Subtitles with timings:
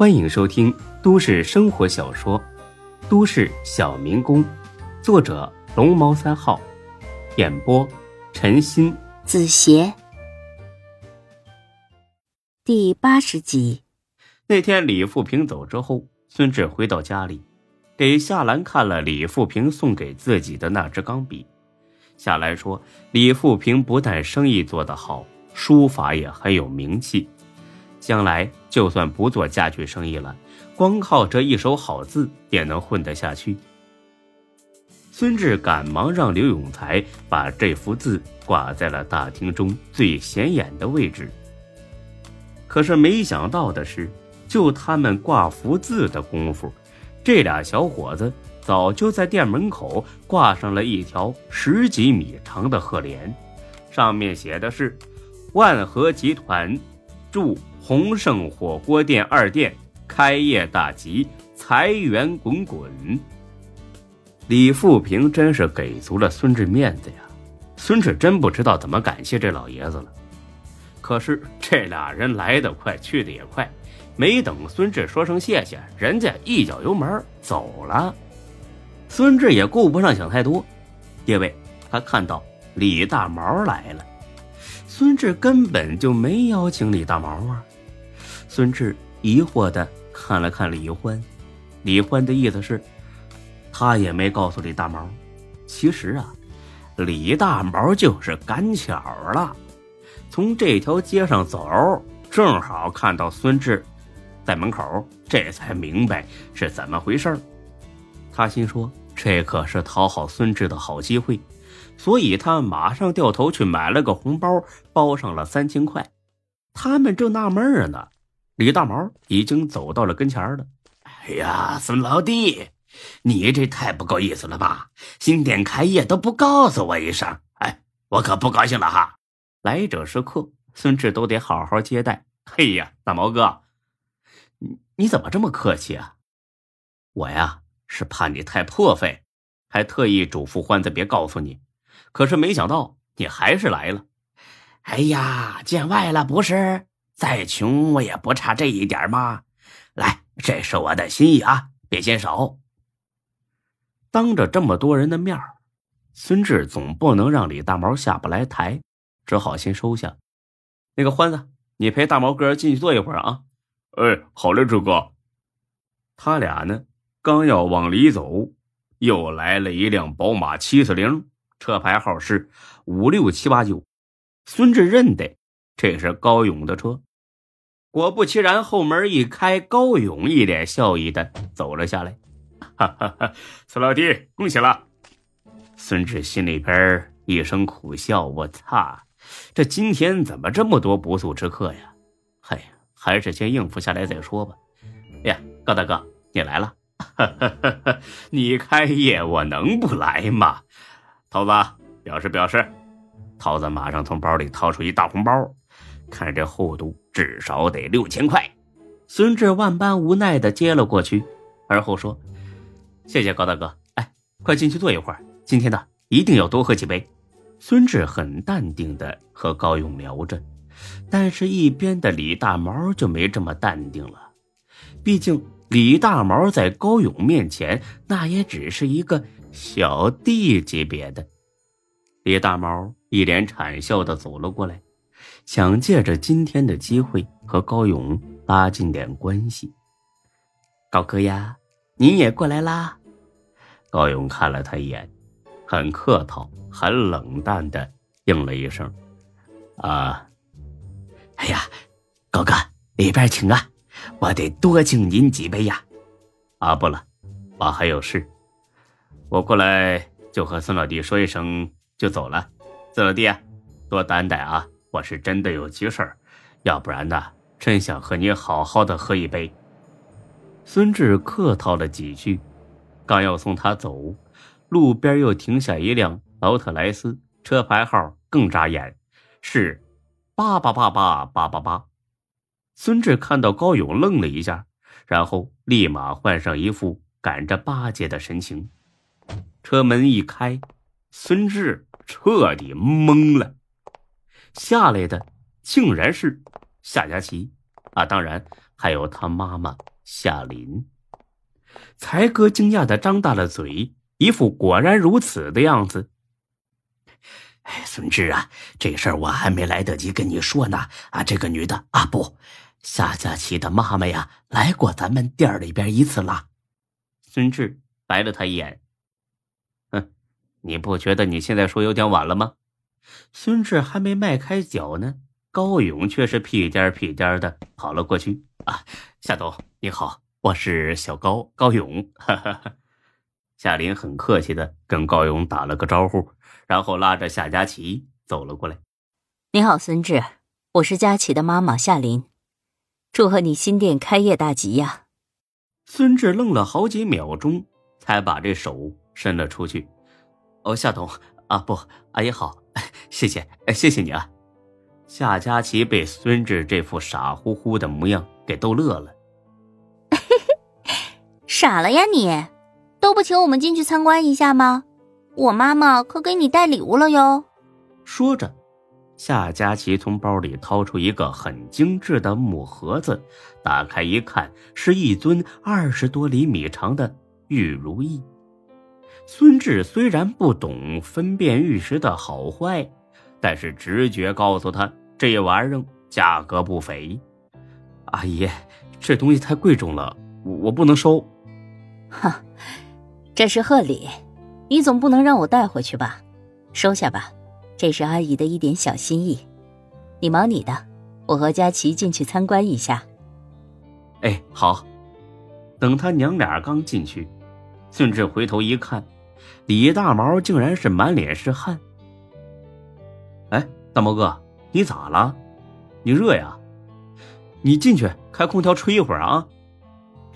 [0.00, 2.40] 欢迎收听都市生活小说
[3.10, 4.42] 《都市小民工》，
[5.02, 6.58] 作者龙猫三号，
[7.36, 7.86] 演播
[8.32, 9.92] 陈鑫、子邪，
[12.64, 13.82] 第八十集。
[14.46, 17.42] 那天李富平走之后，孙志回到家里，
[17.94, 21.44] 给夏兰看了李富平送给自己的那支钢笔。
[22.16, 22.80] 夏兰说
[23.12, 27.28] ：“李富平不但生意做得好，书法也很有名气。”
[28.00, 30.34] 将来就算不做家具生意了，
[30.74, 33.56] 光靠这一手好字也能混得下去。
[35.12, 41.30] 孙志赶忙让刘永才把这幅字挂在了大厅中最显眼的位置。
[42.66, 44.10] 可是没想到的是，
[44.48, 46.72] 就他们挂幅字的功夫，
[47.22, 48.32] 这俩小伙子
[48.62, 53.34] 早就在店门口挂上了一条十几米长的贺联，
[53.90, 54.96] 上面写的是
[55.52, 56.78] “万和集团”。
[57.30, 57.56] 祝
[57.90, 59.74] 鸿盛火锅店二店
[60.06, 61.26] 开业大吉，
[61.56, 62.88] 财源滚滚。
[64.46, 67.16] 李富平真是给足了孙志面子呀！
[67.76, 70.04] 孙志真不知道怎么感谢这老爷子了。
[71.00, 73.68] 可是这俩人来得快，去得也快，
[74.14, 78.14] 没等孙志说声谢谢，人家一脚油门走了。
[79.08, 80.64] 孙志也顾不上想太多，
[81.24, 81.52] 因为
[81.90, 82.40] 他看到
[82.74, 84.06] 李大毛来了。
[84.86, 87.64] 孙志根本就没邀请李大毛啊！
[88.52, 91.22] 孙志疑惑的看了看李欢，
[91.84, 92.82] 李欢的意思是，
[93.72, 95.08] 他也没告诉李大毛。
[95.68, 96.34] 其实啊，
[96.96, 99.00] 李大毛就是赶巧
[99.32, 99.54] 了，
[100.30, 103.84] 从这条街上走，正好看到孙志
[104.44, 107.38] 在门口，这才明白是怎么回事
[108.32, 111.38] 他心说，这可是讨好孙志的好机会。
[111.96, 116.04] 所以他马上掉头去买了个红包，包上了三千块。
[116.74, 118.08] 他们正纳闷呢，
[118.60, 120.66] 李大毛已经走到了跟前了。
[121.04, 122.68] 哎呀，孙老弟，
[123.22, 124.90] 你这太不够意思了吧？
[125.18, 129.16] 新店开业都不告诉我一声，哎，我可不高兴了哈。
[129.62, 132.26] 来者是客，孙志都得好好接待。
[132.44, 133.62] 嘿呀，大毛哥，
[134.58, 136.16] 你你怎么这么客气啊？
[137.14, 139.22] 我呀是怕你太破费，
[139.70, 141.60] 还特意嘱咐欢子别告诉你。
[142.12, 144.04] 可是没想到你还是来了，
[144.82, 146.88] 哎呀，见外了不是？
[147.20, 149.42] 再穷我也不差这一点嘛！
[149.92, 152.56] 来，这是我的心意啊，别嫌少。
[154.10, 155.38] 当着这么多人的面
[156.14, 158.80] 孙志总不能让李大毛下不来台，
[159.26, 160.16] 只好先收下。
[160.94, 163.42] 那个欢子，你陪大毛哥进去坐一会儿啊。
[163.98, 165.12] 哎，好嘞，志哥。
[166.16, 166.84] 他俩呢，
[167.20, 168.50] 刚要往里走，
[168.96, 171.28] 又来了一辆宝马七四零。
[171.58, 172.48] 车牌号是
[172.86, 173.84] 五六七八九，
[174.46, 175.36] 孙志认得
[175.76, 177.02] 这是高勇的车。
[177.92, 182.16] 果不其然，后门一开，高勇一脸笑意的走了下来。
[182.76, 183.32] 哈哈哈，
[183.66, 184.84] 孙老弟，恭喜了！
[185.76, 189.02] 孙志心里边一声苦笑：“我擦，
[189.52, 191.92] 这今天怎么这么多不速之客呀？”
[192.40, 192.62] 嗨，
[192.94, 194.54] 还是先应付下来再说吧。
[195.24, 196.72] 哎呀，高大哥，你来了！
[197.16, 197.48] 哈哈
[197.84, 197.98] 哈，
[198.30, 200.60] 你开业，我能不来吗？
[201.28, 201.50] 桃子，
[202.04, 202.70] 表示表示。
[203.38, 205.32] 桃子马上从包里掏出一大红包，
[206.10, 208.50] 看这厚度，至少得六千块。
[209.06, 211.24] 孙志万般无奈的接了过去，
[211.68, 212.18] 而后说
[213.06, 214.12] ：“谢谢高大哥，哎，
[214.42, 215.24] 快进去坐一会儿。
[215.44, 217.08] 今天呢，一定要多喝几杯。”
[217.58, 220.42] 孙志很淡定的和高勇聊着，
[221.10, 224.30] 但是一边的李大毛就没这么淡定了。
[225.02, 229.24] 毕竟李大毛在高勇面前，那也只是一个。
[229.52, 231.26] 小弟级别的
[232.22, 234.80] 李大毛一脸谄笑的走了过来，
[235.46, 239.72] 想借着今天的机会和高勇拉近点关系。
[240.90, 241.56] 高哥呀，
[241.96, 242.98] 您也过来啦？
[243.90, 245.10] 高勇看了他一眼，
[245.66, 247.90] 很客套、很冷淡的
[248.24, 248.92] 应了一声
[249.78, 250.26] ：“啊。”
[251.36, 251.60] 哎呀，
[252.30, 252.52] 高哥
[252.96, 253.66] 里边请啊，
[254.18, 255.82] 我得多敬您几杯呀。
[256.58, 257.02] 啊，不了，
[257.58, 258.28] 我还有事。
[259.28, 262.50] 我过来就和孙老弟说一声就走了，
[262.92, 263.40] 孙老弟啊，
[263.88, 264.66] 多担待啊！
[264.90, 266.18] 我是真的有急事儿，
[266.64, 267.22] 要不然呢，
[267.58, 269.52] 真想和你好好的喝一杯。
[270.64, 272.40] 孙志客套了几句，
[273.06, 274.14] 刚要送他走，
[274.68, 278.96] 路边又停下一辆劳特莱斯，车牌号更扎眼，
[279.40, 279.82] 是
[280.34, 281.84] 八八八八八八八。
[282.74, 284.66] 孙志看到高勇愣了一下，
[285.06, 288.70] 然后立马换上一副赶着巴结的神情。
[289.62, 290.60] 车门一开，
[291.10, 293.54] 孙志彻底懵了。
[294.54, 295.26] 下来的
[295.62, 296.42] 竟然是
[296.82, 297.52] 夏佳琪
[297.92, 298.04] 啊！
[298.04, 298.44] 当然
[298.76, 300.88] 还有他妈妈夏琳。
[301.96, 306.10] 才哥惊讶的张大了嘴，一副果然如此的样子。
[307.62, 310.88] 哎，孙志啊，这事儿我还没来得及跟你说呢。
[311.10, 312.36] 啊，这个女的啊，不，
[312.82, 316.48] 夏佳琪的妈妈呀，来过咱们店里边一次了。
[317.20, 318.80] 孙志白了他一眼，
[319.92, 320.10] 哼，
[320.62, 322.54] 你不觉得你现在说有点晚了吗？
[323.32, 325.16] 孙志还没迈开脚呢，
[325.50, 328.44] 高勇却是屁颠屁颠的跑了过去。
[328.64, 328.84] 啊，
[329.20, 332.10] 夏总你好，我是小高高勇。
[332.16, 332.74] 哈哈哈。
[333.56, 336.32] 夏林很客气的跟高勇打了个招呼。
[336.66, 338.78] 然后拉着夏佳琪走了过来。
[339.52, 340.22] 你好，孙志，
[340.74, 342.26] 我是佳琪的妈妈夏琳，
[343.10, 345.06] 祝贺你新店开业大吉呀！
[345.86, 347.66] 孙志愣了好几秒钟，
[347.98, 349.88] 才把这手伸了出去。
[350.62, 351.10] 哦，夏董
[351.48, 351.76] 啊，不，
[352.12, 352.59] 阿姨好，
[353.10, 354.28] 谢谢，谢谢你啊！
[355.06, 359.12] 夏佳琪被孙志这副傻乎乎的模样给逗乐了。
[361.46, 362.46] 傻了呀你，
[363.00, 364.84] 都不请我们进去参观一下吗？
[365.36, 367.44] 我妈妈可给你带礼物了哟。
[368.04, 368.54] 说着，
[369.16, 373.20] 夏佳琪从包里掏出一个很精致的木盒子，
[373.62, 377.14] 打开一看，是一尊二十多厘米长的
[377.48, 378.22] 玉如意。
[379.32, 382.84] 孙志虽然不懂分辨玉石的好坏，
[383.40, 387.16] 但是直觉告诉他，这玩意儿价格不菲。
[388.06, 388.48] 阿姨，
[388.98, 391.24] 这东西太贵重了，我不能收。
[392.08, 392.28] 哼，
[393.32, 394.08] 这是贺礼。
[394.68, 396.20] 你总不能让我带回去吧？
[396.72, 397.30] 收下吧，
[397.76, 399.38] 这是阿姨的一点小心意。
[400.18, 400.76] 你忙你的，
[401.26, 403.04] 我和佳琪进去参观一下。
[404.22, 404.84] 哎，好。
[405.78, 407.28] 等他娘俩刚进去，
[407.92, 409.02] 孙志回头一看，
[409.66, 411.78] 李大毛竟然是满脸是汗。
[413.50, 414.40] 哎，大毛哥，
[414.72, 415.34] 你咋了？
[416.02, 416.56] 你热呀？
[417.62, 419.46] 你进去开空调吹一会儿啊。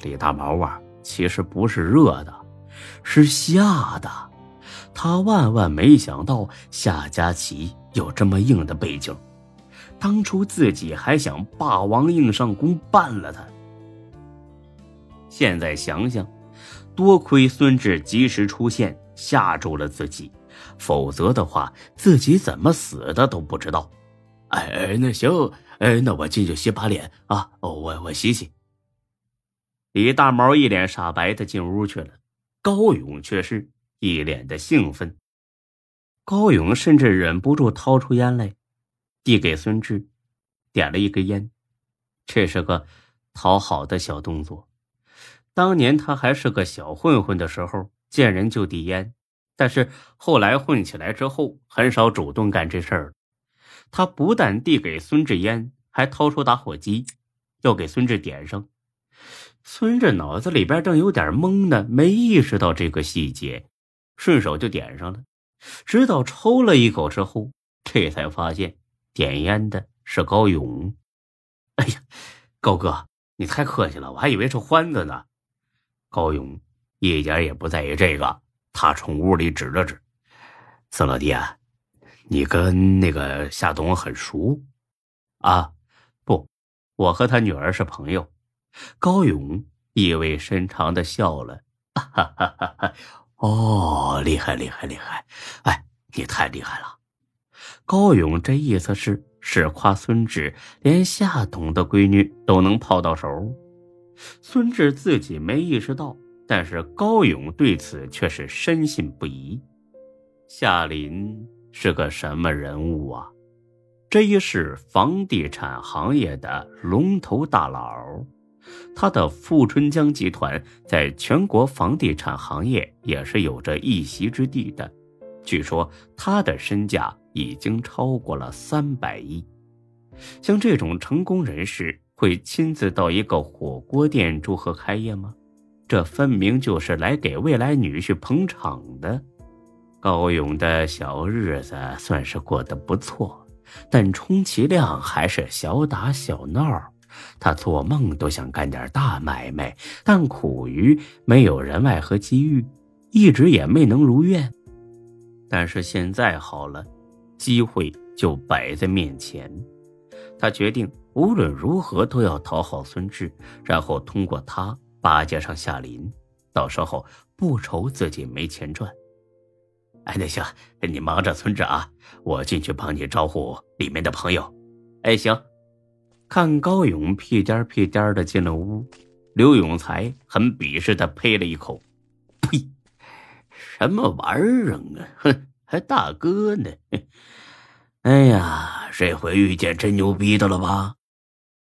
[0.02, 2.34] 李大毛啊，其实不是热的。
[3.02, 4.10] 是吓的，
[4.92, 9.16] 他万万没想到夏佳琪有这么硬的背景，
[9.98, 13.42] 当初自己还想霸王硬上弓办了他。
[15.28, 16.26] 现在想想，
[16.94, 20.30] 多亏孙志及时出现吓住了自己，
[20.78, 23.90] 否则的话自己怎么死的都不知道。
[24.48, 25.30] 哎哎，那行，
[25.78, 28.52] 哎，那我进去洗把脸啊，哦我我洗洗。
[29.92, 32.14] 李大毛一脸煞白的进屋去了。
[32.62, 33.68] 高勇却是
[33.98, 35.18] 一脸的兴奋，
[36.24, 38.54] 高勇甚至忍不住掏出烟来，
[39.22, 40.06] 递给孙志，
[40.72, 41.50] 点了一根烟。
[42.24, 42.86] 这是个
[43.34, 44.66] 讨好的小动作。
[45.54, 49.14] 当年他还是个小混混的时候，见人就递烟，
[49.56, 53.14] 但是后来混起来之后，很少主动干这事儿。
[53.92, 57.06] 他不但递给孙志烟，还掏出打火机，
[57.62, 58.68] 要给孙志点上。
[59.62, 63.66] 孙志脑子里边正有点懵呢，没意识到这个细节，
[64.16, 65.22] 顺手就点上了。
[65.86, 67.52] 直到抽了一口之后，
[67.84, 68.76] 这才发现
[69.12, 70.96] 点烟的是高勇。
[71.76, 72.02] 哎呀，
[72.60, 73.06] 高哥，
[73.36, 75.26] 你太客气了，我还以为是欢子呢。
[76.14, 76.60] 高勇
[77.00, 78.40] 一点也不在意这个，
[78.72, 80.00] 他冲屋里指了指
[80.92, 81.56] ：“孙老弟啊，
[82.28, 84.60] 你跟那个夏董很熟
[85.38, 85.72] 啊？
[86.24, 86.48] 不，
[86.94, 88.30] 我和他女儿是朋友。”
[89.00, 91.62] 高勇意味深长的笑了，
[91.98, 92.92] 哈哈哈哈！
[93.38, 95.26] 哦，厉害厉害厉害！
[95.64, 96.86] 哎，你太厉害了！
[97.84, 103.52] 高勇这意思是是夸孙志连夏董的闺女都能泡到手。
[104.16, 106.16] 孙志自己没意识到，
[106.46, 109.60] 但是高勇对此却是深信不疑。
[110.48, 113.28] 夏林是个什么人物啊？
[114.08, 118.24] 这一是房地产行业的龙头大佬。
[118.94, 124.90] 他的富春江集团在全国房地产行业也是有着一席之地的，
[125.42, 129.44] 据说他的身价已经超过了三百亿。
[130.40, 135.34] 像这种成功人士会亲自到一个火锅店祝贺开业吗？
[135.88, 139.20] 这分明就是来给未来女婿捧场的。
[140.00, 143.46] 高勇的小日子算是过得不错，
[143.90, 146.82] 但充其量还是小打小闹。
[147.38, 152.64] 他做梦都想干点大买卖，但苦于没有人脉和机遇，
[153.10, 154.52] 一直也没能如愿。
[155.48, 156.84] 但是现在好了，
[157.38, 159.50] 机会就摆在面前。
[160.38, 163.32] 他决定无论如何都要讨好孙志，
[163.64, 166.12] 然后通过他巴结上夏林，
[166.52, 167.04] 到时候
[167.36, 168.90] 不愁自己没钱赚。
[170.04, 170.44] 哎，那行，
[170.80, 171.88] 你忙着村长啊，
[172.24, 174.54] 我进去帮你招呼里面的朋友。
[175.02, 175.40] 哎，行。
[176.28, 178.84] 看高勇屁颠屁颠的进了屋，
[179.34, 181.80] 刘永才很鄙视的呸了一口
[182.40, 182.68] ：“呸！
[183.50, 184.80] 什么玩意儿啊？
[185.18, 186.70] 哼，还大哥呢？
[188.02, 190.94] 哎呀，这回遇见真牛逼的了吧？”